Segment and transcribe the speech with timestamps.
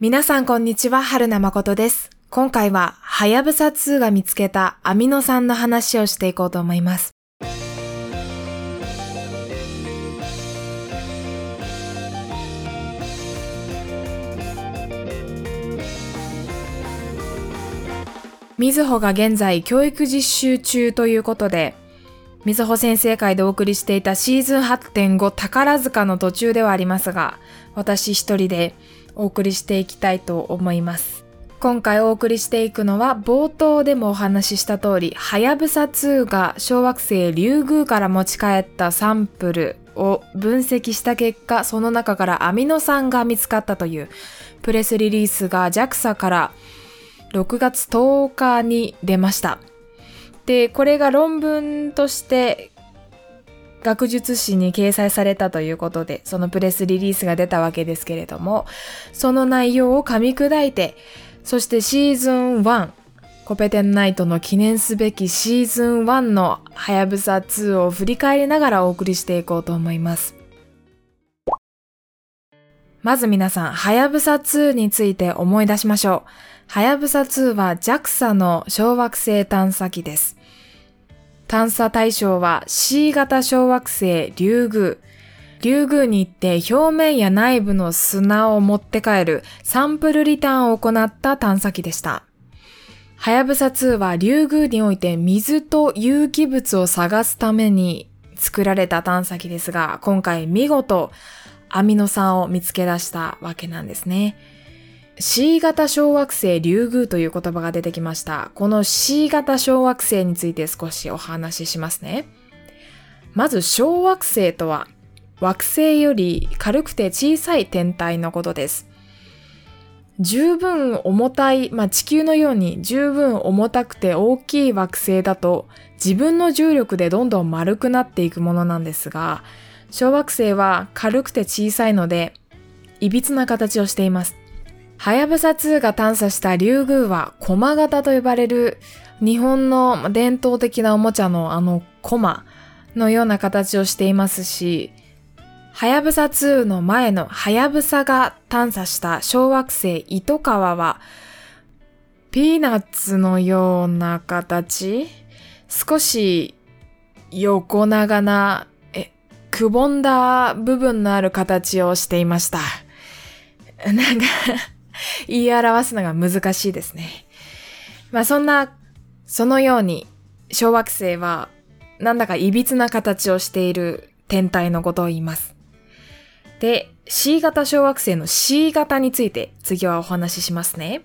[0.00, 2.10] 皆さんこんにちは、春名誠です。
[2.30, 7.10] 今回は、はやぶさ2が見つけたアミノ酸の話をしていこうと思います。
[18.56, 21.74] みずほが現在教育実習中ということで、
[22.44, 27.40] みずほ先生会でお送りしていたシーズン8.5宝塚の途中ではありますが、
[27.74, 28.76] 私一人で
[29.18, 31.26] お送りしていきたいと思います。
[31.60, 44.08] 今回お送りしていくのは冒頭でもお話しした通り、はやぶさ2が小惑星リュウグウから持ち帰ったサンプルを分析した結果、その中からアミノ酸が見つかったという
[44.62, 46.52] プレスリリースが JAXA から
[47.32, 49.58] 6月10日に出ました。
[50.46, 52.70] で、これが論文として
[53.82, 58.66] 学術誌に掲載されたということで、そのプレスリリースが出たわけですけれども、
[59.12, 60.96] その内容を噛み砕いて、
[61.44, 62.90] そしてシーズン1、
[63.44, 70.34] コペテンナイトの記念すべきシーズン1のはやぶさ2を振り返りながらお送りしていこうと思います。
[73.02, 76.30] まず皆さん、はやぶさ2について思い出しましょう。
[76.66, 80.37] はやぶさ2は JAXA の小惑星探査機です。
[81.48, 85.04] 探査対象は C 型小惑星リュウグウ。
[85.62, 92.24] リュウグウに行って表面や内部の砂を持って帰るサンプルリターンを行った探査機でした。
[93.16, 101.10] はやぶさ2はリュウグウにおいて水と有機物を探すために作られた探査機ですが、今回見事
[101.70, 104.36] アミノ酸を見つけ出したわけなんですね。
[105.20, 108.52] C 型小惑星リュウグウという言葉が出てきました。
[108.54, 112.28] この C 型小惑星について少しお話ししますね。
[113.34, 114.86] まず小惑星とは
[115.40, 118.86] 惑星より軽くて小さい天体のことです。
[120.20, 129.42] 十分重たい、まあ、地球のように十分重たくて大きい惑星だと自分の重力でどんどん丸くなっていくものなんですが、
[129.90, 132.34] 小惑星は軽くて小さいので、
[133.00, 134.36] いびつな形をしています。
[134.98, 138.78] はやぶさ2が探査したリュウグウは駒型と呼ばれる
[139.20, 142.44] 日本の伝統的なおもちゃのあの駒
[142.96, 144.90] のような形をしていますし、
[145.72, 151.00] はやぶさ2の前のはやぶさが探査した小惑星糸川は
[152.32, 155.06] ピーナッツのような形？
[155.68, 156.54] 少し
[157.30, 159.12] 横長な、え、
[159.50, 162.58] くぼんだ部分のある形をしていました。
[163.86, 164.26] なんか
[165.26, 167.26] 言い表すのが難しいですね。
[168.10, 168.72] まあそんな、
[169.26, 170.06] そのように
[170.50, 171.48] 小惑星は
[171.98, 175.54] なんだか歪な形をしている天体のことを言います。
[176.60, 181.02] で、C 型小惑星の C 型について次はお話ししますね。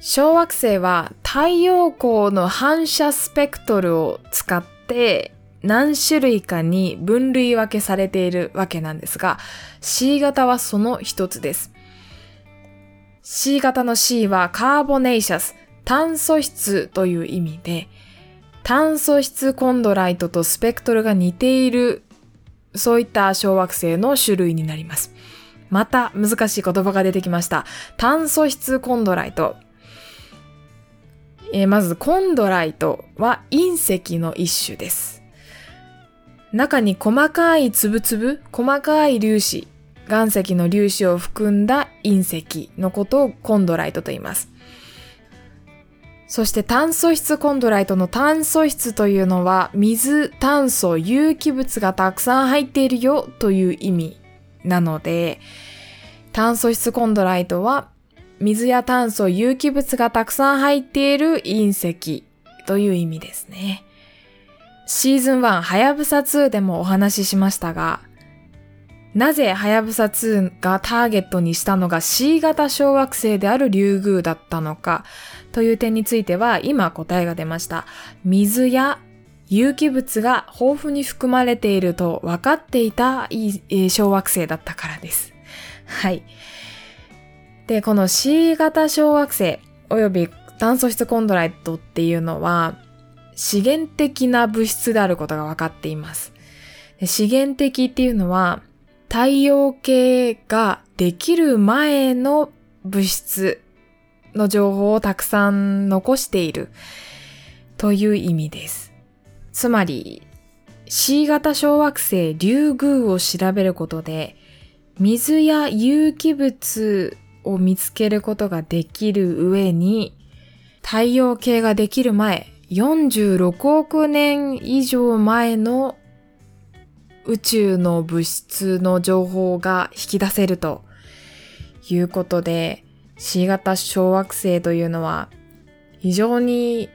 [0.00, 5.32] 小惑星は太陽光の反射スペクトルを使って
[5.62, 9.38] 何種類かに分類分けされているわけなんですが、
[9.80, 11.71] C 型はその一つです。
[13.22, 17.88] C 型の C はカーボネイシャス、炭素質という意味で、
[18.64, 22.02] 炭素質コンドライトとスペクトルが似ている、
[22.74, 25.14] そういった小惑星の種類になります。
[25.70, 27.64] また難しい言葉が出てきました。
[27.96, 29.56] 炭素質コンドライト。
[31.54, 33.74] えー、まずコンドライトは隕
[34.08, 35.22] 石の一種です。
[36.52, 39.68] 中に細かい粒々、細かい粒子、
[40.12, 44.50] 岩石の粒子を含んだ隕石のことをコンドライトと言います。
[46.26, 54.20] そして炭素質コンドライトの炭素質というのは水、炭素、有機物がたくさん入っているよという意味
[54.64, 55.40] なので、
[56.32, 57.88] 炭素質コンドライトは
[58.38, 62.24] 水や炭素、有機物がたくさん入っている隕石
[62.66, 63.82] という意味ですね。
[64.86, 68.00] シーズン1はやぶさ2でもお話ししましたが、
[69.14, 75.04] なぜはやぶさ2がターゲットにしたのが C 型小惑星であるリュウグウだったのか？
[75.52, 77.84] という点については今答えが出ました。
[78.24, 78.98] 水や
[79.48, 83.28] 有機物が豊富に含まれていると分かっていた
[83.90, 85.34] 小惑星だったからです。
[85.84, 86.22] はい。
[87.66, 89.58] で、この C 型小惑星
[89.90, 92.76] 及び炭素質コンドライトっていうのは
[93.36, 96.32] 資源的な物質であることが分かっています。
[97.04, 98.62] 資源的っていうのは
[99.12, 102.50] 太陽系ができる前の
[102.82, 103.60] 物質
[104.34, 106.70] の情報をたくさん残している
[107.76, 108.90] という意味です。
[109.52, 110.22] つまり
[110.88, 114.34] C 型小惑星リュウグウを調べることで
[114.98, 120.16] 水や有機物を見つけることができる上に、
[120.82, 125.98] 太陽系ができる前、46億年以上前の
[127.26, 130.84] 宇宙の物質の情報が引き出せると
[131.88, 132.84] いうことで、
[133.16, 135.28] C 型小惑星というのは
[135.98, 136.88] 非常に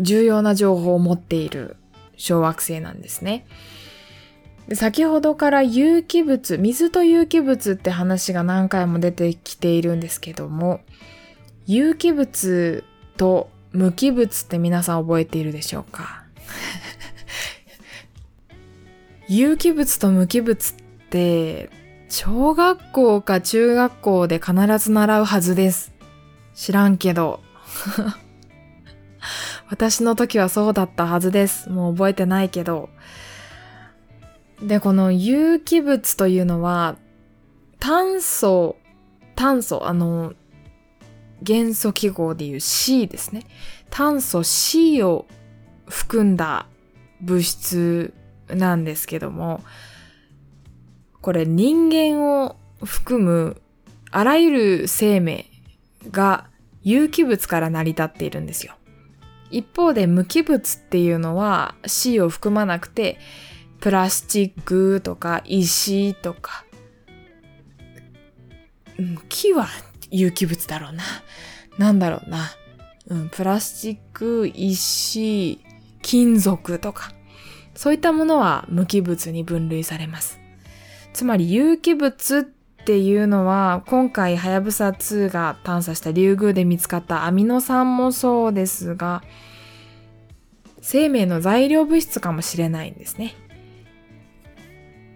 [0.00, 1.76] 重要な情報を持っている
[2.16, 3.46] 小惑星なんですね。
[4.74, 10.80] 先ほどから有機物、水と有機物って話が何回も出てきているんですけども、
[11.66, 12.84] 有機物
[13.16, 16.24] と無機物って皆さん覚えているでしょうか？
[19.28, 20.76] 有機物と無機物っ
[21.10, 21.68] て
[22.08, 25.92] 小学校か中学校で必ず習うはずです。
[26.54, 27.40] 知らんけど。
[29.68, 31.68] 私の時はそうだったはずです。
[31.68, 32.88] もう覚えてないけど。
[34.62, 36.96] で、この有機物というのは、
[37.78, 38.76] 炭素、
[39.36, 40.32] 炭素、あの、
[41.42, 43.44] 元素記号でいう C ですね。
[43.90, 45.26] 炭素 C を
[45.86, 46.66] 含んだ
[47.20, 48.14] 物質
[48.50, 49.62] なんですけども、
[51.20, 53.60] これ人間を含む
[54.10, 54.50] あらゆ
[54.80, 55.46] る生命
[56.10, 56.46] が
[56.82, 58.74] 有機物から成り立っているんですよ。
[59.50, 63.18] 一方で無機物っていうのは C を含まなくて、
[63.80, 66.64] プラスチックとか石とか、
[68.98, 69.68] うん、木は
[70.10, 71.02] 有機物だろうな。
[71.78, 72.50] なんだろうな。
[73.08, 75.60] うん、プラスチック、石、
[76.02, 77.12] 金属とか、
[77.78, 80.40] そういったものは無機物に分類されます。
[81.12, 82.42] つまり有機物っ
[82.84, 89.22] ていうのは、今回はやぶさ2が探査したリュウグウで見つかったアミノ酸もそうですが、
[90.80, 93.36] 生命の材料物質かもしれないんですね。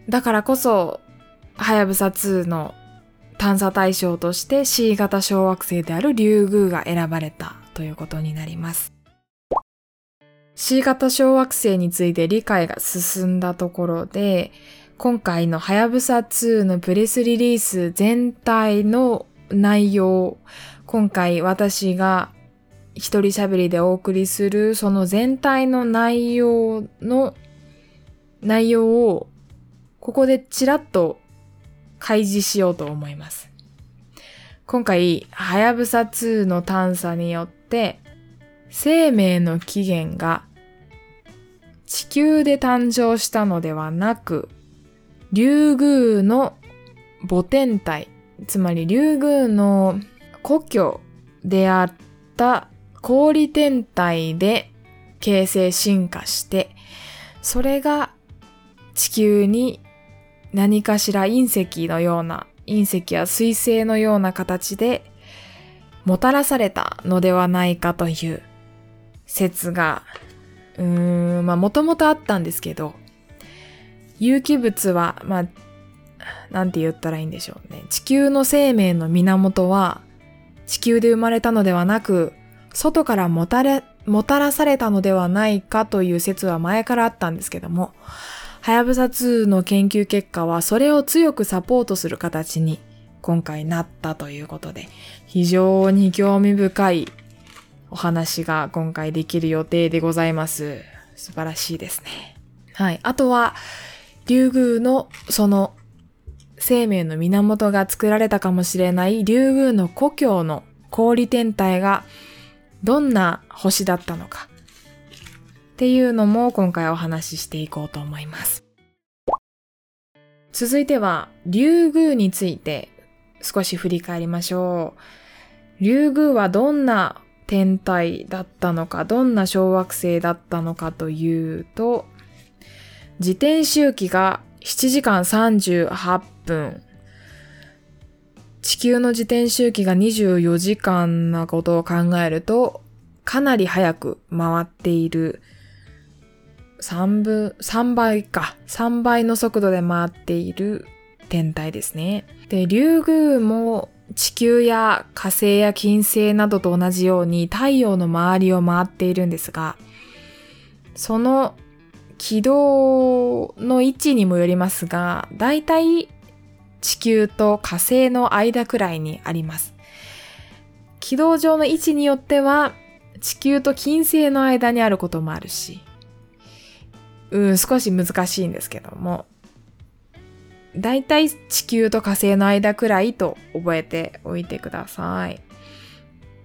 [0.09, 1.01] だからこそ、
[1.57, 2.77] はやぶさ2の
[3.39, 9.02] 探査対象として C 型小惑星であるリュウグウが選ばれたということになります。
[10.65, 14.53] C 型小惑星について理解が進んだところで、
[14.97, 20.39] 今回のはやぶさ2のプレスリリース全体の内容、
[20.87, 22.31] 今回私が
[22.95, 27.35] 一人喋りでお送りするその全体の内容の
[28.41, 29.27] 内容を
[29.99, 31.19] ここでちらっと
[31.99, 33.51] 開示しようと思います。
[34.67, 37.99] 今回、はやぶさ2の探査によって、
[38.71, 40.45] 生命の起源が
[41.93, 44.49] 地球で誕生したのではなく、
[45.31, 46.57] 竜宮の
[47.29, 48.09] 母天体、
[48.47, 50.01] つまり竜宮の
[50.43, 51.03] 故郷
[51.45, 51.95] であっ
[52.39, 52.69] た
[53.03, 54.71] 氷天体で
[55.21, 56.75] 形成進化して、
[57.43, 58.15] それが
[58.95, 59.79] 地球に
[60.55, 65.05] 何かしら隕石のような、隕石や水星のような形で
[66.07, 68.43] もたらされたのではないかという
[69.27, 70.05] 説が、
[70.79, 72.95] うーん、まあもともとあったんですけど、
[74.19, 75.47] 有機物は、まあ、
[76.51, 77.83] なんて言ったらいいんでしょうね。
[77.91, 80.01] 地球の生命の源は、
[80.67, 82.33] 地球で生まれたのではなく、
[82.73, 87.93] 外からもたれ、もたらされたのではないかという説は前からあったんですけども、
[88.61, 92.79] はやぶさ2の研究結果はそれを強くサポートする形に
[93.21, 94.89] 今回なったということで、
[95.27, 97.09] 非常に興味深い
[97.93, 100.81] お話が今回できる予定でございます。
[101.15, 102.41] 素晴らしいですね。
[102.73, 103.01] はい。
[103.03, 103.55] あとは、
[104.27, 105.75] 竜宮のその
[106.57, 112.05] 生命の源が作られたかもしれない竜宮の故郷の氷天体が
[112.83, 114.49] どんな星だったのか
[115.75, 118.65] っていうのも今回お話ししていこうと思います。
[120.53, 122.89] 続いては、竜宮について
[123.43, 124.95] 少し振り返りましょ
[125.79, 125.85] う。
[125.85, 127.21] 竜宮はどんな
[127.53, 132.07] 天体だったのか、どんな小惑星だったのかというと、
[133.19, 136.83] 自転周期が7時間38分。
[138.63, 142.81] 地球の自転周期が24時間なことを考えると、
[143.23, 145.43] かなり早く回っている。
[146.81, 148.57] 3分、3倍か。
[148.67, 150.87] 3倍の速度で回っている
[151.29, 152.25] 天体ですね。
[152.49, 159.77] で、竜宮も地球や火星や金星などと同じように太陽の周りを回っているんですが、
[160.95, 161.55] その
[162.19, 166.09] 軌道の位置にもよりますが、だいたい
[166.81, 169.75] 地球と火星の間くらいにあります。
[171.01, 172.75] 軌道上の位置によっては、
[173.21, 175.81] 地球と金星の間にあることもあるし、
[177.31, 179.27] うん、少し難しいんですけども。
[180.77, 185.41] だいたい地球と火星の間くらいと覚えておいてください。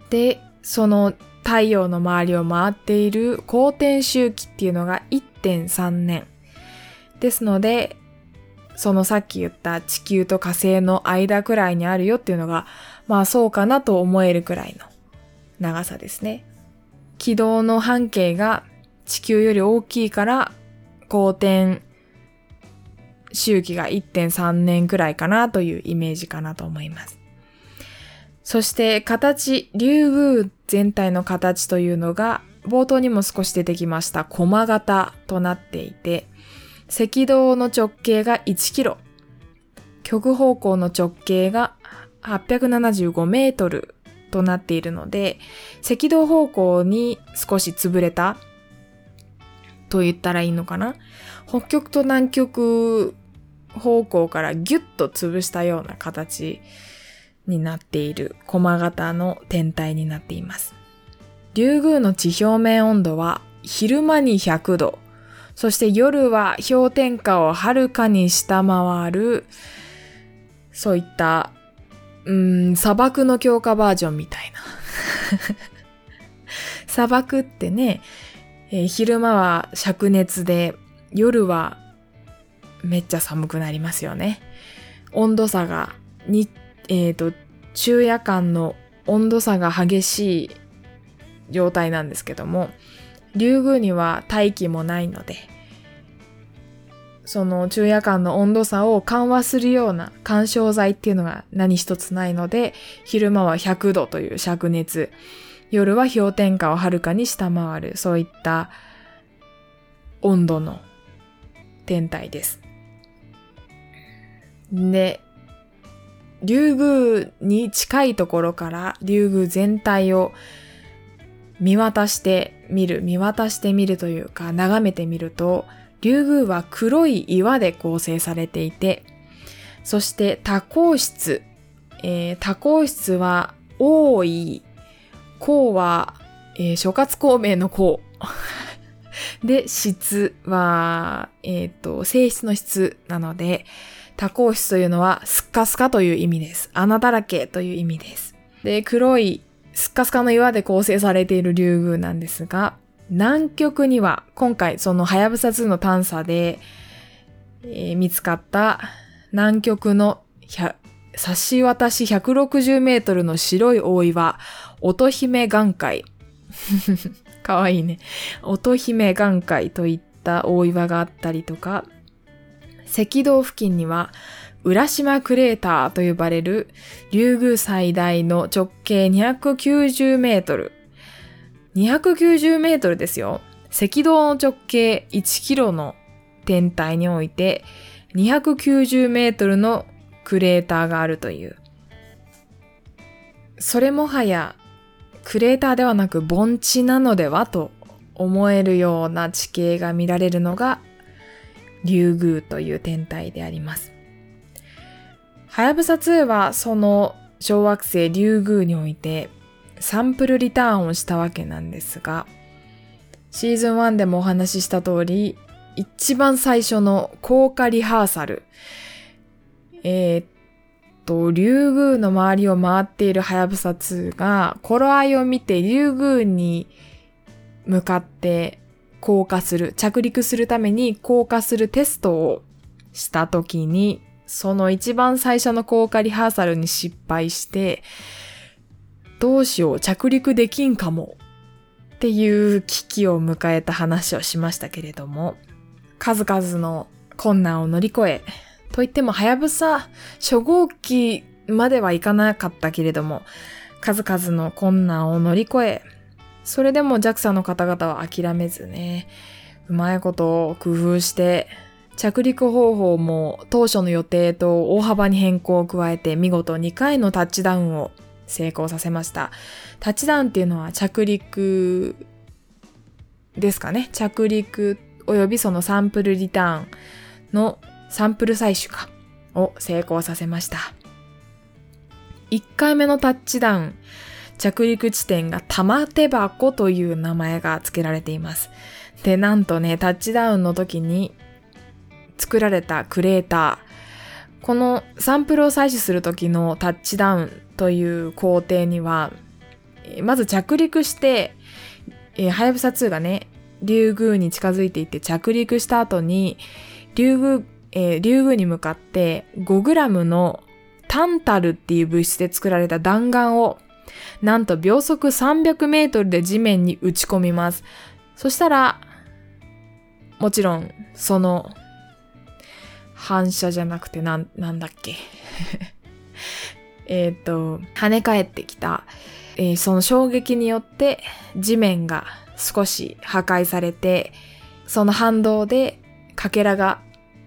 [0.10, 6.28] で、その太陽の周りを回っている公転周期っていうのが1.3年。
[7.20, 7.96] ですので、
[8.76, 12.68] そのさっき言った地球と火星の間くらいにあるよっていうのが、
[13.08, 14.86] まあそうかなと思えるくらいの
[15.60, 16.46] 長さですね。
[17.18, 18.64] 軌道の半径が
[19.06, 20.52] 地球より大きいから、
[21.08, 21.82] 公転
[23.38, 27.20] 周期が1.3年くらいかなというイメージかなと思います。
[28.44, 36.28] そして形、竜宮全体の形というのが冒頭にも少し出てきました駒型となっていて、
[36.90, 38.98] 赤道の直径が1キロ、
[40.04, 41.76] 極方向の直径が
[42.22, 43.96] 875メートル
[44.32, 45.40] となっているので、
[45.86, 48.38] 赤道方向に少し潰れた
[49.90, 50.96] と言ったらいいのかな
[51.48, 53.16] 北極と南極
[53.78, 56.62] 方向からギュッと潰したような形
[57.48, 60.76] になっている駒型の天体になっています。
[61.54, 65.00] 竜宮の地表面温度は昼間に100度、
[65.56, 69.46] そして夜は氷点下をはるかに下回る、
[70.72, 71.52] そういった、
[72.26, 74.60] うん、砂漠の強化バージョンみたいな。
[76.88, 78.02] 砂漠ってね、
[78.70, 80.76] えー、昼間は灼熱で、
[81.12, 81.78] 夜は
[82.84, 84.40] めっちゃ寒くなりますよね。
[85.14, 85.96] 温度差が、
[86.28, 86.50] に、
[86.90, 87.34] えっ、ー、と、
[87.74, 90.52] 昼夜間の温度差が激しい
[91.50, 92.70] 状態なんですけども、
[93.36, 95.36] 竜宮には大気もないので、
[97.26, 102.74] その昼夜間の温度差を緩和するような干渉剤っていうのが何一つないので、
[103.06, 105.12] 昼間は100度という灼熱、
[105.70, 108.70] 夜は氷点下をはるかに下回る、そういった
[110.22, 110.80] 温度の
[111.86, 112.67] 天体です。
[114.72, 115.22] で、
[116.44, 120.34] 竜宮に近いところから竜宮全体を
[121.60, 125.66] 見渡してみる、見渡してみるというか、眺めてみると、
[126.02, 129.04] 竜宮は黒い岩で構成されていて、
[129.84, 131.42] そして多孔質、
[132.04, 134.62] えー、多孔質は多い、
[135.40, 136.14] 孔は、
[136.58, 138.02] えー、諸葛孔明の孔。
[139.44, 143.66] で、質は、えっ、ー、と、性質の質なので、
[144.18, 146.70] 多孔質というのはスッカスカという意味です。
[146.74, 148.36] 穴だらけという意味です。
[148.64, 149.42] で、黒い
[149.74, 152.76] スッカスカの岩で構成されている竜宮なんですが、
[153.10, 156.60] 南極には今回そのハヤブサ2の探査で、
[157.64, 158.82] えー、見つかった
[159.32, 160.22] 南極の
[161.16, 164.40] 差し渡し160メートルの白い大岩、
[164.82, 166.04] 乙姫岩海。
[167.44, 168.00] かわいいね。
[168.42, 171.86] 乙姫岩海といった大岩があったりとか、
[172.88, 174.12] 赤道付近には、
[174.64, 176.68] 浦島クレーターと呼ばれる
[177.12, 180.72] 竜宮最大の直径290メートル。
[181.76, 183.42] 290メートルですよ。
[183.70, 185.96] 赤道の直径1キロの
[186.46, 187.64] 天体において
[188.16, 189.86] 290メートルの
[190.24, 191.56] クレーターがあるという。
[193.60, 194.56] それもはや
[195.24, 197.72] クレーターではなく盆地なのではと
[198.16, 200.80] 思えるような地形が見られるのが
[201.88, 203.92] 竜宮という天体であります。
[205.48, 209.30] はやぶさ2はその小惑星竜宮において
[209.80, 212.28] サンプルリターンをしたわけなんですが、
[213.32, 215.38] シーズン1でもお話しした通り、
[215.76, 218.44] 一番最初の効果リハーサル、
[219.84, 220.26] えー、っ
[221.06, 226.68] と、竜宮の周りを回っているはやぶさ2が、頃合いを見て竜宮に
[227.66, 228.60] 向かって
[229.08, 232.44] 降下する、着陸するために降下するテストを
[232.92, 237.84] した時に、その一番最初の降下リハーサルに失敗して、
[239.20, 241.16] どうしよう、着陸できんかも
[241.96, 245.38] っていう危機を迎えた話をしましたけれども、
[246.00, 248.22] 数々の困難を乗り越え、
[248.74, 253.22] といっても、はやぶさ初号機まではいかなかったけれども、
[253.80, 255.82] 数々の困難を乗り越え、
[256.48, 259.10] それでも JAXA の方々は諦めずね、
[259.68, 261.50] うまいことを工夫して、
[261.98, 267.92] 着陸方法も当初の予定と大幅に変更を加えて見事2回のタッチダウンを
[268.28, 269.32] 成功させました。
[269.82, 271.98] タッチダウンっていうのは着陸
[273.38, 273.90] ですかね。
[273.92, 276.68] 着陸及びそのサンプルリターン
[277.34, 278.88] のサンプル採取か
[279.36, 280.60] を成功させました。
[282.32, 283.76] 1回目のタッチダウン。
[284.38, 288.50] 着陸地点が玉手箱という名前が付けられています。
[289.04, 291.14] で、なんとね、タッチダウンの時に
[292.18, 293.68] 作られたクレーター
[294.48, 299.12] このサンプルを採取する時のタッチダウンという工程には、
[300.02, 301.36] まず着陸して、
[302.16, 303.28] えー、はやぶさ2がね、
[303.62, 306.38] リュウグウに近づいていって着陸した後に、
[306.96, 310.42] リュウグウ、えー、リュウグウに向かって5グラムの
[310.88, 313.58] タンタルっていう物質で作られた弾丸を、
[314.22, 317.64] なんと秒速300メートルで地面に打ち込みます。
[318.16, 318.82] そしたら、
[320.20, 321.52] もちろん、その、
[322.94, 324.96] 反射じゃなくてなん、なんだっけ。
[326.88, 328.84] えっと、跳ね返ってきた、
[329.36, 331.04] えー、その衝撃によって
[331.36, 332.06] 地面が
[332.38, 334.14] 少し破壊されて、
[334.66, 335.80] その反動で
[336.16, 336.80] かけらが、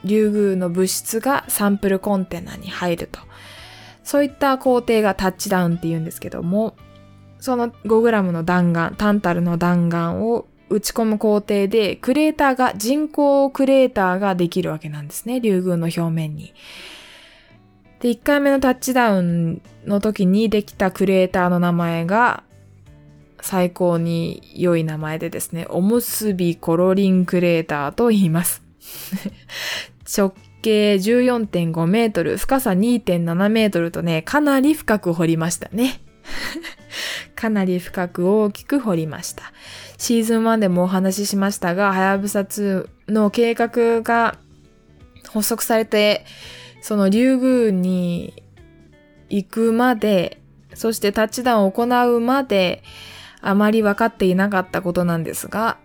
[0.02, 3.20] リュウグウの物質がサンプルコンテナに入ると。
[4.02, 6.76] そういった工程がタッチダウンって言うんですけども、
[7.38, 16.54] その 5g の弾丸、タンタルの弾丸を打ち込む工程で、クレーターが、人工クレーターができるわけなんですね、竜宮の表面に。
[17.98, 22.44] で、1回目のタッチダウンの時にできたクレーターの名前が、
[23.42, 28.62] 最高に良い名前でですね、おむすびコロリンクレーターと言います。
[30.06, 36.00] 直 径14.5メートル、深さ2.7メートルとね、かなり深く掘りましたね。
[37.34, 39.52] かなり深く大きく掘りました。
[39.96, 44.38] シーズン1でもお話ししましたが、はやぶさ2の計画が
[45.32, 46.24] 発足されて、
[46.80, 48.42] その竜宮に
[49.28, 50.40] 行くまで、
[50.74, 52.82] そしてタッチダウンを行うまで、
[53.42, 55.78] あまり分かっていなかったことなんですが、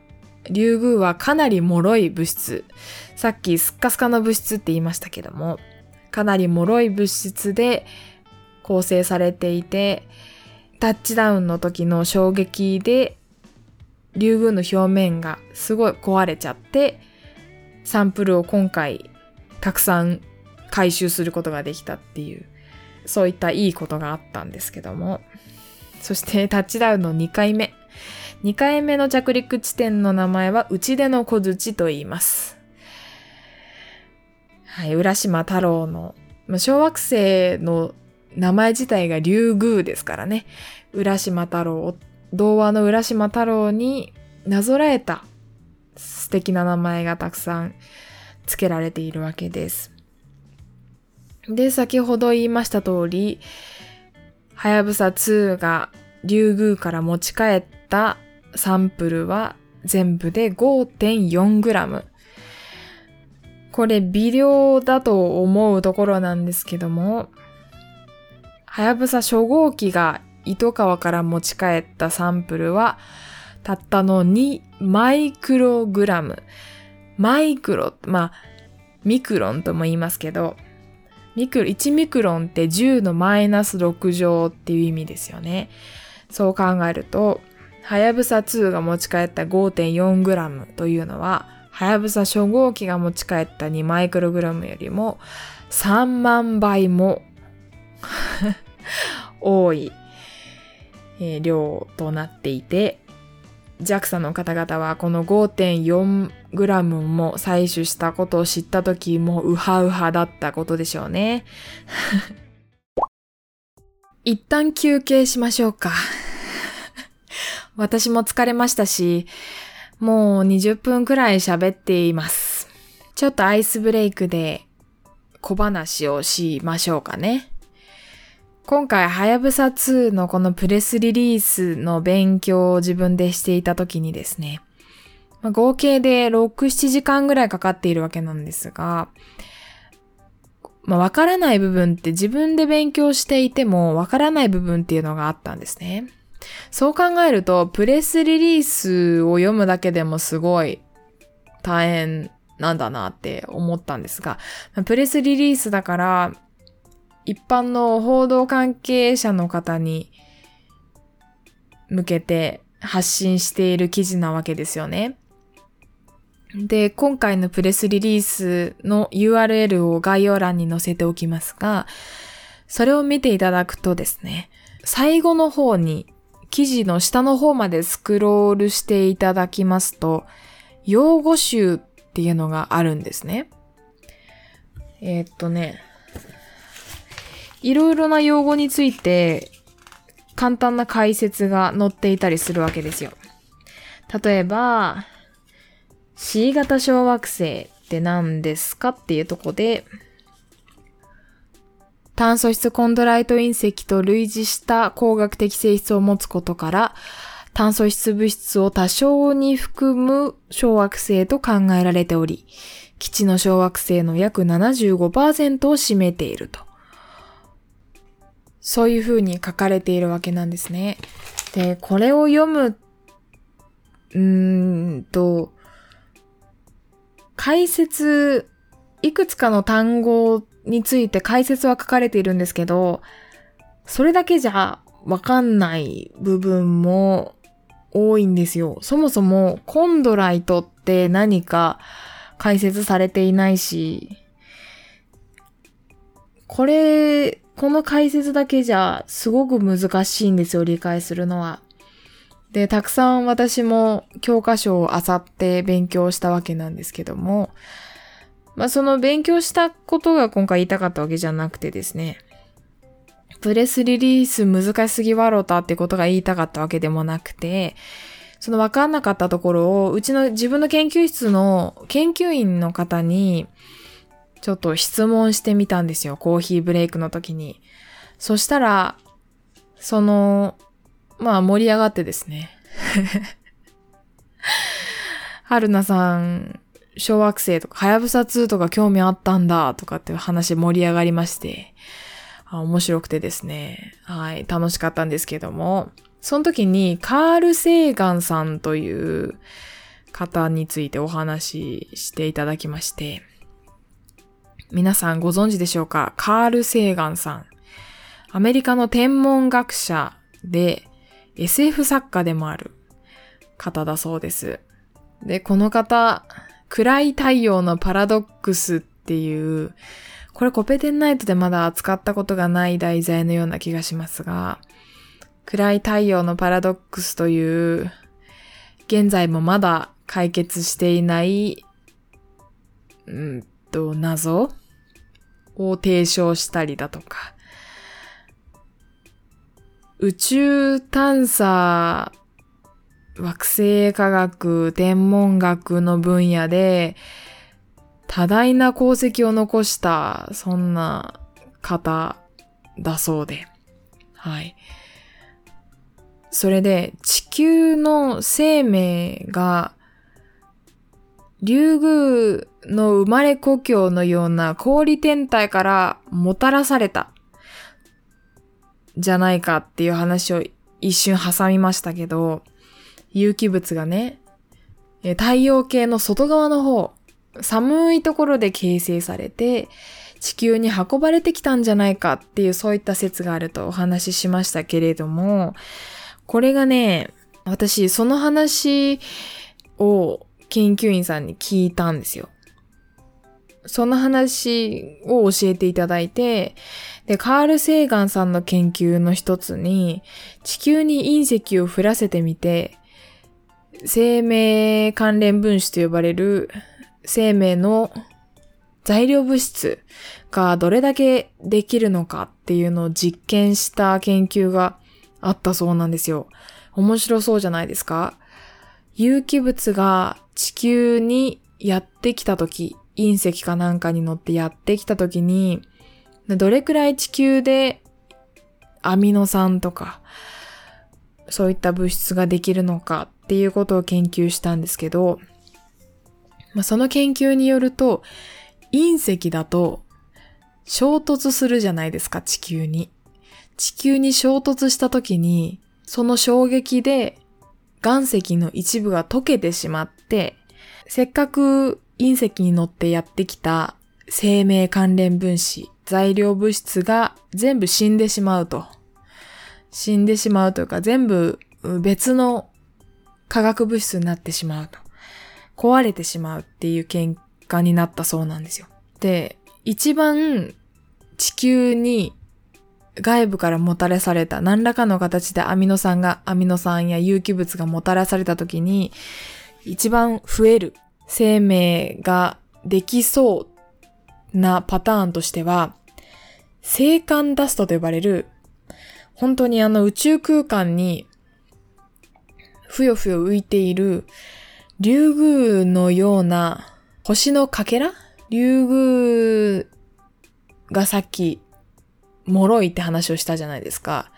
[0.50, 2.66] 竜宮はかなり脆い物質。
[3.16, 5.58] さっきスッカスカの物質って言いましたけども、
[6.12, 7.86] かなり脆い物質で
[8.64, 10.08] 構成されていて、
[10.80, 13.18] タッチダウンの時の衝撃で、
[14.16, 17.00] 竜宮の表面がすごい壊れちゃって、
[17.84, 19.10] サンプルを今回
[19.62, 20.22] たくさん
[20.72, 22.46] 回収することができたっていう、
[23.06, 25.22] そういったいいことがあったんですけども。
[26.02, 27.74] そしてタッチダウンの2回目。
[28.46, 32.60] 2回目の着陸地点の名前は内出の小槌と言います。
[34.68, 36.14] はい、浦島太郎の、
[36.60, 37.96] 小惑星の
[38.36, 40.46] 名前自体が竜宮ですからね。
[40.94, 41.98] 浦島太郎、
[42.34, 44.14] 童話の浦島太郎に
[44.46, 45.24] なぞらえた
[45.96, 47.74] 素敵な名前がたくさん
[48.46, 49.92] 付けられているわけです。
[51.50, 53.40] で、先ほど言いました通り、
[54.54, 55.90] はやぶさ2が
[56.24, 58.20] 竜宮から持ち帰った
[58.56, 62.04] サンプルは全部で 5.4g。
[63.72, 67.30] これ微量だと思うところなんですけども、
[68.66, 72.98] はやぶさ初号機が糸川から持ち帰ったサンプルは
[73.64, 76.44] たったの2マイクログラム。
[77.18, 78.32] マイクロ、まあ、
[79.04, 80.56] ミクロンとも言いますけど、
[81.36, 85.70] ミクロ、1ミクロンって10のマイナス6乗っていう意味ですよね。
[86.30, 87.42] そう考えると、
[87.86, 95.20] はやぶさ2が持ち帰った 5.4g というのは、はやぶさ初号機が持ち帰った2マイクログラムよりも
[95.70, 97.22] 3万倍も
[99.40, 99.92] 多い、
[101.42, 102.98] 量となっていて、
[103.84, 111.46] JAXA の方々はこの 5.4g も採取したことを知った時もうウハウハだったことでしょうね。
[114.24, 115.92] 一旦休憩しましょうか。
[117.78, 119.28] 私も疲れましたし、
[120.00, 122.68] もう20分くらい喋っています。
[123.16, 124.66] ちょっとアイスブレイクで
[125.42, 127.50] 小話をしましょうかね。
[128.66, 134.60] 今回、はやぶさ2のこのプレスリリースの勉強を自分でしていた時にですね、
[135.44, 139.10] ま、合計で6、7時間ぐらいかかっているわけなんですが、
[140.84, 146.08] まあ、わからない部分って自分で勉強していてもわからない部分っていうのがあったんですね。
[146.72, 150.82] そう考えると、プレスリリースを読むだけでもすごい
[151.62, 154.38] 大変なんだなって思ったんですが、
[154.86, 156.34] プレスリリースだから、
[157.26, 160.12] 一般の報道関係者の方に
[161.90, 165.18] 向けて発信している記事なわけですよね。
[166.54, 171.88] で、今回のプレスリリースの URL を概要欄に載せておきますが、
[172.68, 174.50] それを見ていただくとですね、
[174.84, 176.14] 最後の方に
[176.56, 180.24] 記事の下の方までスクロールしていただきますと、
[180.86, 181.78] 用語集っ
[182.14, 183.50] ていうのがあるんですね。
[185.02, 185.82] えー、っとね、
[187.62, 189.52] いろいろな用語について
[190.38, 193.12] 簡単な解説が載っていたりするわけですよ。
[194.24, 195.06] 例えば、
[196.16, 199.84] C 型小惑星って何ですかっていうとこで、
[202.16, 206.96] 炭素質コンドライト隕石と類似した工学的性質を持つことから、
[207.54, 212.46] 炭素質物質を多少に含む小惑星と考えられており、
[213.00, 216.62] 基地の小惑星の約75%を占めていると。
[218.62, 220.98] そういう風に書かれているわけなんですね。
[221.54, 222.78] で、これを読む、
[224.14, 225.54] うーんと、
[227.36, 228.50] 解説、
[229.02, 233.02] いくつかの単語について解説は書かれているんですけど、
[233.86, 237.36] それだけじゃわかんない部分も
[237.92, 238.80] 多いんですよ。
[238.82, 241.80] そもそもコンドライトって何か
[242.38, 244.18] 解説されていないし、
[246.48, 251.62] これ、この解説だけじゃすごく難しいんですよ、理解するのは。
[252.52, 257.50] で、たくさん私も教科書を漁って勉強したわけなんですけども、
[258.56, 262.18] まあその勉強したことが今回言いたかったわけじゃなくてですね、
[263.42, 267.76] プレスリリース難しすぎわろたってことが言いたかったわけでもなくて、
[268.40, 273.48] その分かんなかったところを、うちの自分の研究室の研究員の方に、
[274.42, 276.18] ちょっと質問してみたんですよ。
[276.18, 277.62] コーヒーブレイクの時に。
[278.20, 278.98] そしたら、
[279.78, 280.56] その、
[281.18, 282.52] まあ盛り上がってですね。
[285.44, 286.60] 春菜さん、
[286.98, 291.74] 小惑星とか、はやぶさ2とか興味あったんだとかっていう話盛り上がりまして、
[292.52, 293.94] 面白くてですね。
[294.04, 299.38] はい、楽しかったんですけども、その時にカール・セーガンさんという
[300.12, 303.22] 方についてお話ししていただきまして、
[304.72, 306.14] 皆さんご存知でしょうか？
[306.18, 307.46] カール・セーガンさん。
[308.32, 310.88] アメリカの天文学者で
[311.36, 312.72] SF 作家でもある
[313.58, 314.60] 方だそうです。
[315.24, 316.26] で、この方、
[316.76, 319.74] 暗い太陽のパラドックスっていう、
[320.34, 324.60] これコペテンナイトでまだ扱ったことがない題材のような気がしますが、
[325.46, 327.94] 暗い太陽のパラドックスという、
[328.88, 331.64] 現在もまだ解決していない、
[333.06, 334.52] うんと、謎
[335.56, 337.36] を提唱したりだとか、
[340.00, 342.12] 宇宙探査
[343.18, 346.96] 惑星科学、天文学の分野で、
[348.08, 351.20] 多大な功績を残した、そんな
[351.62, 352.18] 方
[352.78, 353.48] だそうで。
[354.14, 354.56] はい。
[356.30, 359.74] それで、地球の生命が、
[361.42, 367.12] 竜宮の生まれ故郷のような氷天体からもたらされた、
[368.98, 370.44] じゃないかっていう話を
[370.82, 372.44] 一瞬挟みましたけど、
[373.16, 374.20] 有機物がね、
[375.02, 376.94] 太陽系の外側の方、
[377.42, 379.70] 寒いところで形成されて、
[380.20, 385.54] 地球に運ばれてきたんじゃないかっていうそういった説があるとお話ししましたけれども、
[386.26, 387.10] これがね、
[387.46, 389.00] 私その話
[389.78, 392.28] を研究員さんに聞いたんですよ。
[393.66, 396.56] その話を教えていただいて、
[397.06, 400.04] で、カール・セーガンさんの研究の一つに、
[400.44, 402.78] 地球に隕石を降らせてみて、
[403.86, 406.50] 生命関連分子と呼ばれる
[407.04, 407.92] 生命の
[408.84, 409.84] 材料物質
[410.32, 414.78] がどれだけできるのかっていうのを実験した研究が
[415.22, 416.28] あったそうなんですよ。
[416.74, 418.18] 面白そうじゃないですか
[418.94, 425.62] 有機物が地球にやってきた時、隕石かなんかに乗ってやってきた時に、
[426.28, 427.82] どれくらい地球で
[428.82, 430.02] アミノ酸とか、
[431.30, 435.20] そういった物質ができるのかっていうことを研究したんですけど、
[436.54, 438.04] まあ、その研究によると、
[438.72, 439.84] 隕石だと
[440.66, 442.90] 衝突するじゃないですか、地球に。
[443.58, 447.18] 地球に衝突した時に、その衝撃で
[447.84, 450.36] 岩石の一部が溶けてしまって、
[450.88, 453.76] せっかく隕石に乗ってやってきた
[454.10, 458.66] 生命関連分子、材料物質が全部死んでしまうと。
[459.76, 461.38] 死んでしまうというか全部
[461.82, 462.48] 別の
[463.28, 464.80] 化学物質になってしまうと。
[465.58, 467.18] 壊れてしまうっていう結
[467.50, 468.68] 果になったそうなんですよ。
[469.02, 470.54] で、一番
[471.18, 472.14] 地球に
[473.02, 478.94] 外部からもたらされた何らかの形でアミノ酸が、アミノ酸や有機物がもたらされた時に
[479.66, 480.74] 一番増える
[481.08, 483.48] 生命ができそ
[484.34, 485.76] うなパターンとしては、
[486.62, 488.28] 星間ダストと呼ばれる、
[489.16, 491.08] 本当にあの宇宙空間に
[492.68, 494.06] ふよふよ浮いている
[494.80, 496.68] 竜宮のような
[497.04, 497.94] 星のかけら？
[498.30, 499.66] 竜宮
[500.72, 501.42] がさっき
[502.26, 504.12] 脆いって話をしたじゃないですか。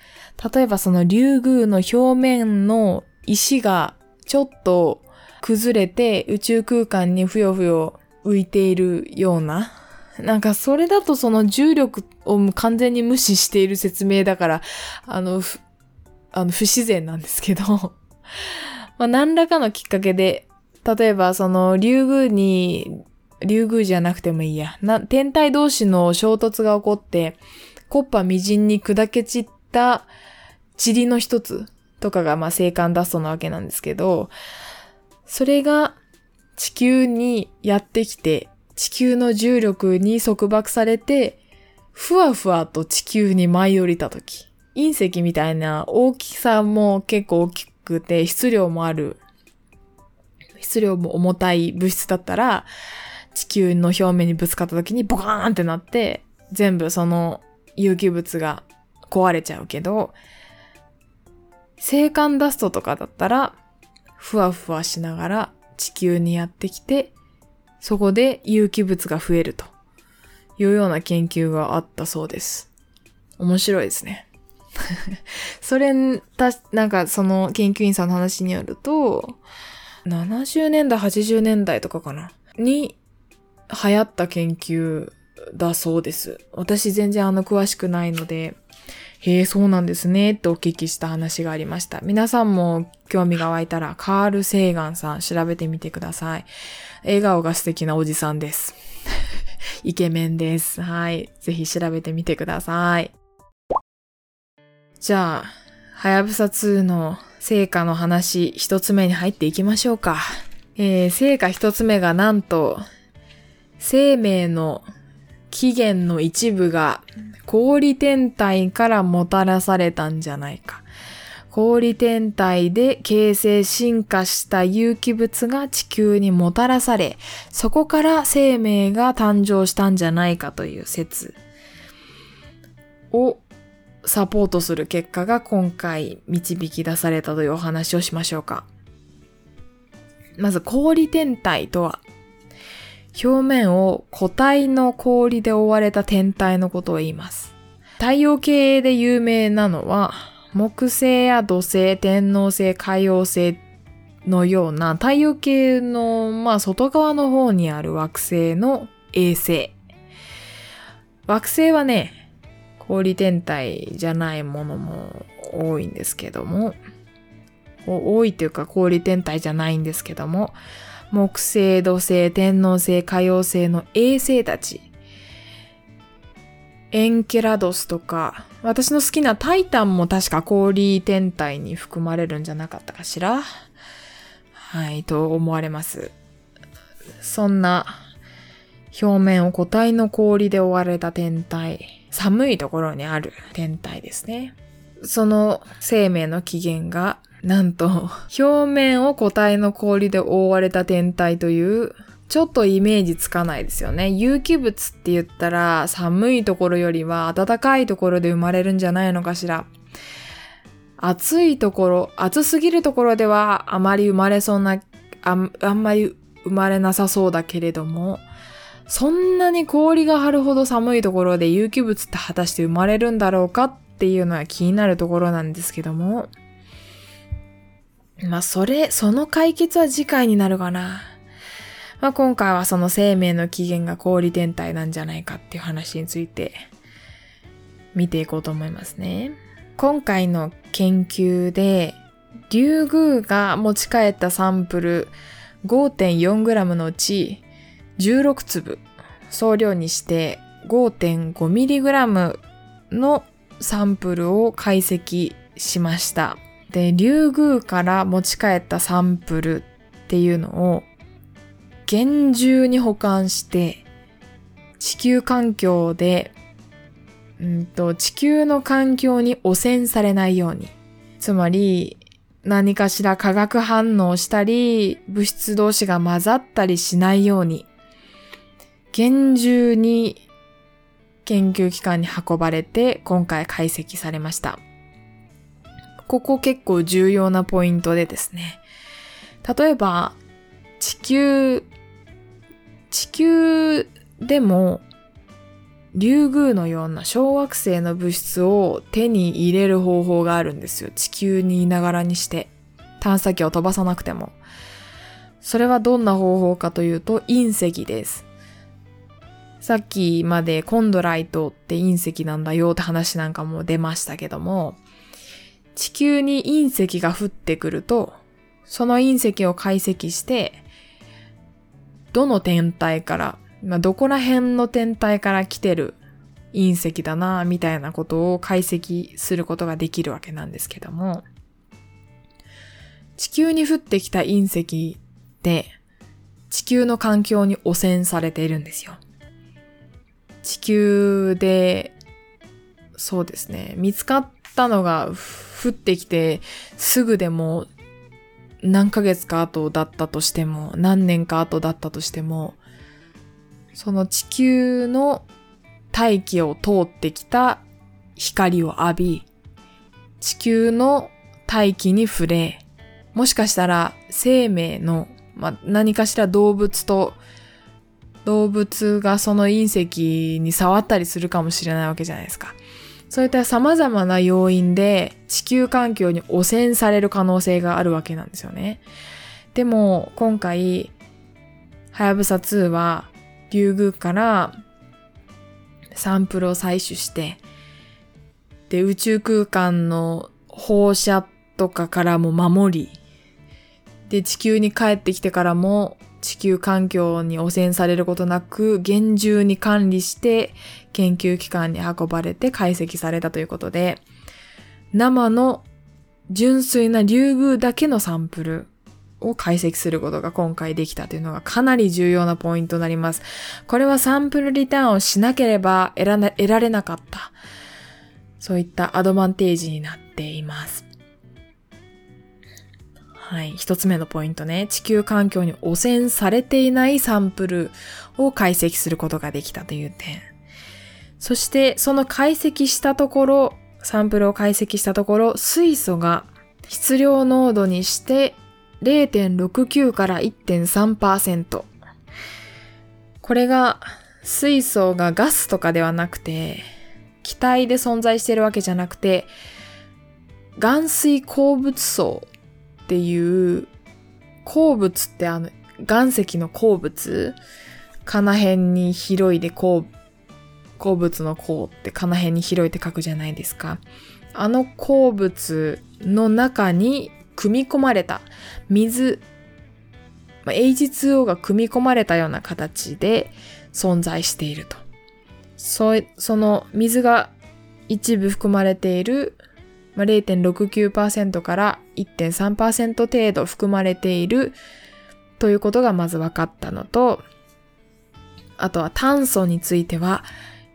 [0.53, 5.03] 例えばその竜宮の表面の石がちょっと
[5.41, 9.71] 崩れて宇宙空間にふよふよ浮いているような。
[10.19, 14.61] なんかそれだとその重力を完全に無視している説明だから、
[15.05, 15.41] あの、
[16.31, 17.63] あの不自然なんですけど、
[18.97, 20.47] まあ何らかのきっかけで、
[20.83, 23.03] 例えばその竜宮に、
[23.45, 27.37] 竜宮じゃなくてもいいや、な天体同士の衝突が起こって、
[27.89, 30.05] コッパみじんに砕け散った
[30.83, 31.65] 塵の一つ
[31.99, 34.29] とかがまあ星間ダストなわけなんですけど、
[35.25, 35.95] それが
[36.55, 41.39] 地球にやってきて、地球の重力に束縛されて、
[41.91, 49.17] ふわふわと地球に舞い降りたとき、隕石みたいな大きさも結構大きくて質量もある、
[50.61, 52.65] 質量も重たい物質だったら、
[53.33, 57.41] 地球の表面にぶつかった時にボカーンってなって、全部その
[57.75, 58.61] 有機物が
[59.09, 60.13] 壊れちゃうけど、
[61.77, 63.55] 星間ダストとかだったら、
[64.17, 67.13] ふわふわしながら地球にやってきて、
[67.87, 69.63] そこで有機物が増えると
[70.57, 72.69] いうような研究があったそうです。
[73.39, 74.27] 面白いですね。
[75.61, 75.93] それ、
[76.35, 79.37] た、なんかその研究員さんの話によると、
[80.05, 82.29] 70年代、80年代とかかな？
[82.57, 82.97] に
[83.81, 85.09] 流行った研究
[85.53, 86.41] だそうです。
[86.51, 88.57] 私全然あの詳しくないので、
[89.19, 92.01] へえ、そうなんですね、ってお聞きした話がありました。
[92.01, 96.45] 皆さんも興味が湧いたら、カール・セーガンさん調べてみてください。
[97.03, 98.75] 笑顔が素敵なおじさんです。
[99.83, 100.81] イケメンです。
[100.81, 101.29] はい。
[101.39, 103.11] ぜひ調べてみてください。
[104.99, 105.51] じゃあ、
[105.93, 110.17] はやぶさ2の成果の話一つ目に入っていきましょうか。
[110.75, 112.79] えー、成果一つ目がなんと、
[113.79, 114.83] 生命の
[115.57, 117.01] 起源の一部が
[117.47, 120.83] 氷天体からもたらされたんじゃないか。
[121.49, 127.17] 氷天体で形成進化した有機物が地球にもたらされ、
[127.49, 131.33] そこから生命が誕生したんじゃないかという説
[133.11, 133.39] を
[134.05, 138.63] サポートする結果が今回導き出されたというお話をしましょうか。
[140.37, 141.99] まず氷天体とは
[143.23, 147.55] 表面を固体の氷で覆われた天体のことを言います。
[147.99, 150.13] 太陽系で有名なのは、
[150.53, 153.57] 木星や土星、天王星、海王星
[154.27, 159.71] のような太陽系の、まあ、外側の方にある惑星の衛星。
[161.25, 162.13] 惑星はね、
[162.79, 166.73] 氷天体じゃないものも多いんですけども、
[167.85, 170.53] 多いというか氷天体じゃないんですけども、
[171.11, 174.81] 木星、土星、天王星、海王星の衛星たち。
[176.91, 183.41] エンケラドスとか、私の好きなタイタンも確か氷天体に含まれるんじゃなかったかしら？
[184.53, 186.11] はい、と思われます。
[187.21, 187.85] そんな
[189.01, 194.55] 表面を固体の氷で覆われた天体、寒いところにある天体ですね。
[195.03, 201.95] その生命の起源がなんと、表面を固体の氷で覆われた天体という、
[202.27, 204.09] ちょっとイメージつかないですよね。
[204.09, 209.65] 有機物って言ったら、寒いところよりは暖かいところで生まれるんじゃないのかしら。
[210.97, 214.81] 暑いところ、暑すぎるところではあまり生まれそうな、
[215.21, 218.19] ああんまり生まれなさそうだけれども、
[218.87, 226.27] そんなに氷が張るほど寒いところで有機物って果たして生まれるんだろうかっていうのは気になるところなんですけども、
[228.23, 231.01] まあ、それ、その解決は次回になるかな。
[232.01, 236.53] まあ、今回はその生命の起源が氷天体なんじゃないかっていう話について
[237.95, 239.31] 見ていこうと思いますね。
[239.77, 241.93] 今回の研究で、
[242.49, 245.07] リュウグウが持ち帰ったサンプル
[245.65, 247.43] 5.4g のうち
[247.99, 248.79] 16粒
[249.29, 252.39] 総量にして 5.5mg
[252.91, 253.23] の
[253.59, 256.37] サンプルを解析しました。
[256.77, 259.65] で、竜宮から持ち帰ったサンプルっ
[260.09, 260.83] ていうのを
[261.87, 263.83] 厳重に保管して
[264.77, 266.31] 地球環境で、
[267.41, 270.69] うんと、地球の環境に汚染されないように。
[271.19, 271.97] つまり、
[272.43, 277.65] 何かしら化学反応したり、物質同士が混ざったりしないように、
[278.91, 280.29] 厳重に
[281.25, 284.59] 研究機関に運ばれて今回解析されました。
[286.07, 288.59] ここ結構重要なポイントでですね。
[289.57, 290.13] 例えば、
[290.79, 291.63] 地球、
[292.89, 293.87] 地球
[294.19, 294.81] でも
[295.95, 300.91] リュウグウのような小惑星の物質を手に入れる方法があるんですよ。
[300.95, 302.49] 地球にいながらにして。
[302.99, 304.31] 探査機を飛ばさなくても。
[305.41, 308.25] それはどんな方法かというと隕石です。
[309.59, 314.75] さっきまでコンドライトって隕石なんだよって話なんかも出ましたけども、
[315.77, 318.11] 地球に隕石が降ってくると、
[318.65, 320.63] その隕石を解析して、
[322.13, 325.93] どの天体から、まあ、どこら辺の天体から来てる
[326.51, 331.23] 隕石だな、みたいなことを解析することができるわけなんですけども、
[333.15, 335.65] 地球に降ってきた隕石って
[336.49, 338.95] 地球の環境に汚染されているんですよ。
[340.41, 341.93] 地球で、
[342.95, 345.11] そうですね、見つかったのが
[345.63, 346.41] 降ってきて
[346.75, 347.67] すぐでも
[348.63, 352.55] 何ヶ月か後だったとしても、何年か後だったとしても、
[353.73, 355.23] その地球の
[355.91, 357.59] 大気を通ってきた
[358.15, 359.25] 光を浴び、
[360.19, 361.09] 地球の
[361.45, 362.65] 大気に触れ、
[363.13, 367.13] もしかしたら生命の、まあ、何かしら動物と
[368.25, 372.53] 動物がその隕石に触ったりするかもしれないわけじゃないですか。
[373.09, 378.81] そういった様々な要因で地球環境に汚染される可能性があるわけなんですよね。
[379.53, 380.91] でも今回、
[381.91, 383.05] はやぶさ2は
[383.49, 384.53] リュウグウから
[385.95, 387.37] サンプルを採取して、
[388.69, 392.89] で、宇宙空間の放射とかからも守り、
[394.09, 395.96] で、地球に帰ってきてからも
[396.27, 400.53] 地球環境に汚染されることなく厳重に管理して
[400.91, 404.01] 研究機関に運ばれて解析されたということで、
[404.91, 405.63] 生の
[406.29, 408.67] 純粋な竜宮だけのサンプル
[409.21, 413.21] を解析することが今回できたというのがかなり重要なポイントになります。
[413.65, 417.31] これはサンプルリターンをしなければ得られなかった。
[418.41, 420.86] そういったアドバンテージになっています。
[423.29, 423.51] はい。
[423.57, 424.67] 一つ目のポイントね。
[424.69, 427.71] 地球環境に汚染されていないサンプル
[428.17, 430.21] を解析することができたという点。
[431.19, 436.23] そして、その解析したところ、サンプルを解析したところ、水素が
[436.69, 438.33] 質量濃度にして
[438.81, 441.65] 0.69から1.3%。
[443.21, 443.81] これが
[444.23, 446.63] 水素がガスとかではなくて、
[447.23, 449.27] 気体で存在しているわけじゃなくて、
[450.59, 452.25] 岩水鉱物層
[452.87, 453.67] っていう
[454.45, 457.35] 鉱物ってあの岩石の鉱物
[458.05, 459.85] かな辺に広いで鉱
[460.77, 463.79] 鉱物の鉱ってかな辺に広いって書くじゃないですか。
[464.33, 468.21] あの鉱物の中に組み込まれた
[468.69, 469.19] 水、
[470.45, 473.31] まあ、H2O が組み込まれたような形で
[473.73, 474.77] 存在していると。
[475.57, 477.31] そその水が
[477.89, 479.36] 一部含まれている
[479.97, 484.53] まあ、0.69%から1.3%程度含まれている
[485.39, 487.23] ということがまず分かったのと、
[488.57, 490.23] あとは炭素については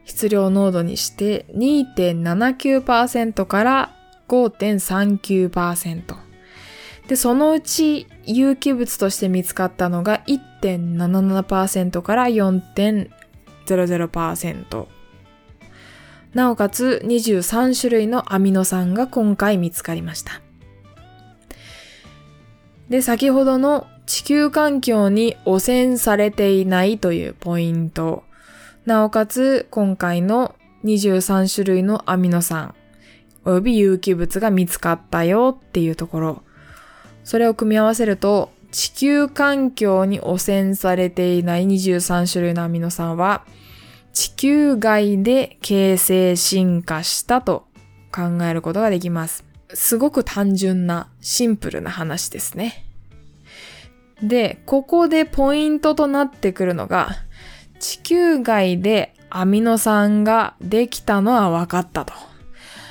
[0.04, 3.94] 質量濃度にして2.79%から
[4.28, 6.16] 5.39%。
[7.06, 15.01] で、そのうち有機物として見つかったのが1.77%から4.00%。
[16.34, 20.40] なおかつ23種類のアミノ酸が今回見つかりました。
[22.88, 28.24] で、先ほどの地球環境に汚染されていないというポイント。
[28.84, 32.74] なおかつ今回の23種類のアミノ酸
[33.44, 36.42] 及び有機物が見つかったよっていうところ。
[37.24, 43.44] それを組み合わせると地球環境に汚染されていない23種類のアミノ酸は
[44.12, 47.66] 地球外で形成進化したと
[48.12, 49.44] 考えることができます。
[49.74, 52.84] すごく単純なシンプルな話ですね。
[54.22, 57.10] で、ここでポイントとなってくるのが、
[57.80, 62.12] 地球外でアミノ酸ができたのは分かったと。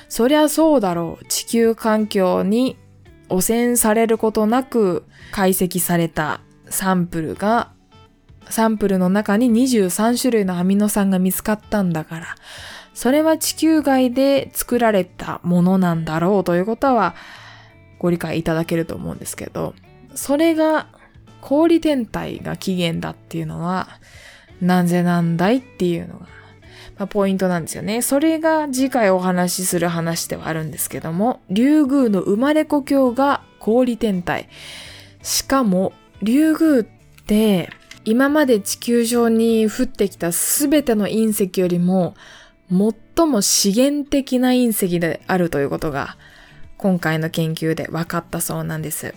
[0.10, 1.26] そりゃそうだろう。
[1.26, 2.78] 地球環境に
[3.30, 7.72] 汚染されることなく解析されたサンプルが
[8.52, 12.36] サンプルの中に23種類のアミノ酸が見つかったんだから、
[12.94, 17.16] それは地球外で作られたものなんだろうということは
[18.00, 19.74] ご理解いただけると思うんですけど、
[20.14, 20.88] それが
[21.42, 23.88] 氷天体が起源だっていうのは、
[24.62, 26.28] なぜなんだいっていうのが、
[26.98, 28.02] まあ、ポイントなんですよね。
[28.02, 34.50] それが次回お話しする話ではあるんですけども、竜宮の生まれ故郷が氷天体。
[35.24, 36.84] しかも、竜宮っ
[37.26, 37.70] て
[38.04, 42.16] 今まで地球上に降ってきたすべての隕石よりも
[42.70, 46.18] 最も資源的な隕石であるということが
[46.78, 49.14] 今回の研究で分かったそうなんです。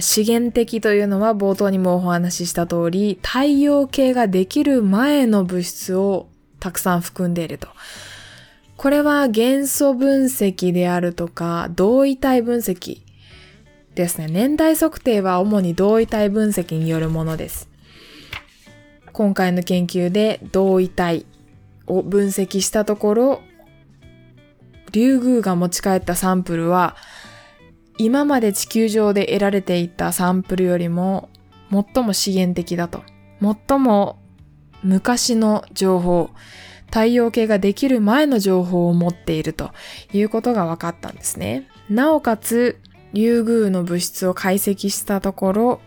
[0.00, 6.28] 資源的というのは冒頭にもお話しした通り太陽系ができる前の物質を
[6.60, 7.68] たくさん含んでいると。
[8.76, 13.00] これは元素分析であるとか同位体分析
[13.94, 14.26] ですね。
[14.28, 17.75] 年代測定は主に同位体分析によるものです。
[19.16, 21.24] 今回の研究で同位体
[21.86, 23.40] を分析したところ、
[24.92, 26.96] リュウグウが持ち帰ったサンプルは、
[27.96, 31.30] 今まで地球上で得られていたサンプルよりも
[31.70, 33.04] 最も資源的だと。
[33.40, 34.18] 最も
[34.82, 36.28] 昔の情報、
[36.84, 39.70] 太陽系ができる前の情報を持っていると
[40.12, 41.66] いうことが分かったんですね。
[41.88, 42.82] なおかつ、
[43.14, 45.80] リュウグウの物質を解析したところ、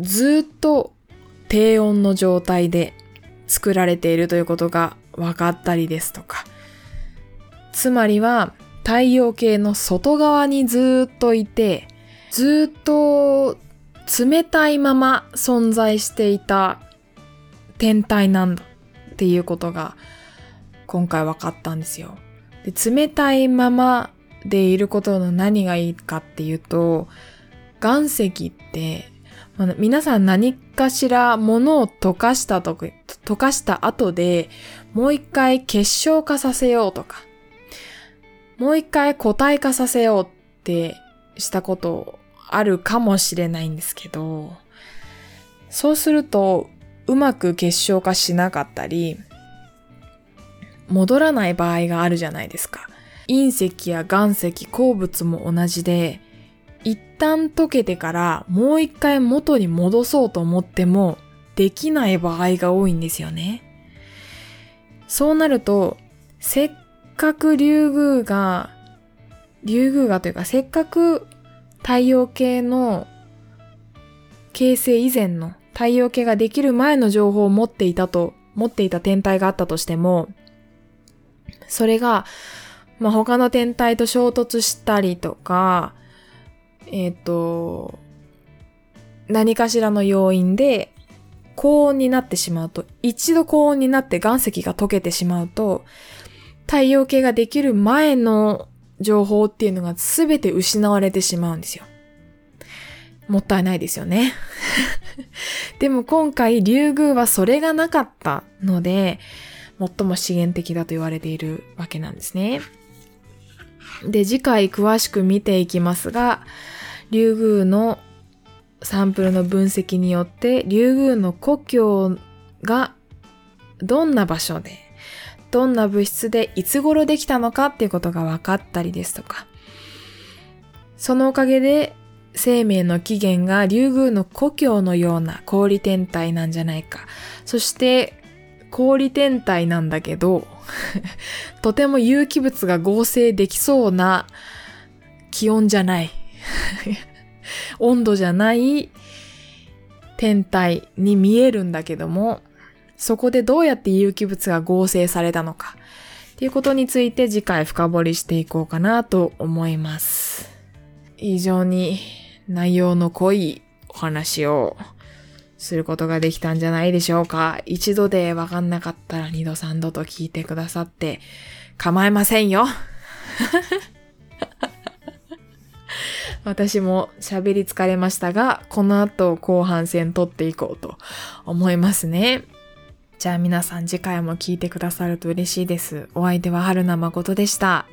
[0.00, 0.95] ずっと
[1.48, 2.94] 低温の状態で
[3.46, 6.44] 作られているということが分かったりですとか、
[7.72, 11.88] つまりは太陽系の外側にずっといて、
[12.30, 13.58] ずっと
[14.18, 16.80] 冷たいまま存在していた
[17.78, 18.62] 天体なんだ
[19.12, 19.96] っていうことが
[20.86, 22.16] 今回分かったんですよ。
[22.64, 24.10] で冷たいまま
[24.44, 27.08] でいることの何がいいかっていうと、
[27.82, 29.10] 岩石って
[29.78, 34.50] 皆さん何かしら物を溶かしたと溶かした後で
[34.92, 37.18] もう一回結晶化させようとか、
[38.58, 40.28] もう一回固体化させようっ
[40.62, 40.94] て
[41.38, 44.52] したことあるかもしれないんですけど、
[45.70, 46.68] そうすると
[47.06, 49.16] うまく結晶化しなかったり、
[50.88, 52.88] 戻らない場合があるじゃないですか。
[53.28, 56.20] 隕石や岩石、鉱物も同じで、
[56.86, 61.18] 一旦溶けてからもう一回元に戻そうと思っても
[61.56, 63.64] できない場合が多いんですよね。
[65.08, 65.96] そうなると、
[66.38, 66.70] せっ
[67.16, 68.70] かく竜宮が、
[69.64, 71.26] 竜宮がというかせっかく
[71.78, 73.08] 太陽系の
[74.52, 80.28] 形成以前の太陽系ができる前の情報を持っていたと、持っていた天体があったとしても、
[81.66, 82.26] それが、
[83.00, 85.96] まあ、他の天体と衝突したりとか、
[86.86, 87.98] えっ、ー、と、
[89.28, 90.92] 何かしらの要因で
[91.56, 95.84] 高温になってしまうと、一度高温になって岩石が溶けてしまうと、
[96.66, 98.68] 太陽系ができる前の
[99.00, 101.84] 情報っていうのが全て失われてしまうんですよ。
[103.28, 104.32] もったいないですよね。
[105.80, 109.18] でも今回、竜宮はそれがなかったので、
[109.78, 112.60] 最も資源的だと言われているわけなんですね。
[114.04, 116.44] で、次回詳しく見ていきますが、
[117.10, 117.98] リュウグウの
[118.82, 122.16] サンプルの分析によって、リュウグウの故郷
[122.62, 122.94] が
[123.78, 124.72] どんな場所で、
[125.50, 129.46] どんな物質でいつ頃できたのかっていうことが分かったりですとか、
[130.96, 131.94] そのおかげで
[132.34, 137.06] 生命の起源がリュウグウの故郷のような氷天体なんじゃないか。
[137.44, 138.22] そして
[138.70, 140.46] 氷天体なんだけど、
[141.62, 144.26] とても有機物が合成できそうな
[145.30, 146.10] 気温じゃない。
[147.78, 148.90] 温度じゃない
[150.16, 152.40] 天体に見えるんだけども、
[152.96, 155.76] そこでどうやって有機物が合成されたのか
[156.34, 160.50] っていうことについて次回深掘りしていこうかなと思います。
[161.16, 161.98] 非常に
[162.48, 164.76] 内容の濃いお話を
[165.58, 167.60] することができたんじゃないでしょうか。
[167.64, 171.20] 一度でわかんなかったら二度三度と聞いてくださって
[171.78, 172.66] 構いませんよ。
[176.46, 180.96] 私も喋り疲れましたが、この後後半戦取っていこうと
[181.44, 182.44] 思いますね。
[183.18, 186.08] じゃあ皆さん次回も聞いてくださると嬉しいです。
[186.14, 187.86] お相手は春名誠でした。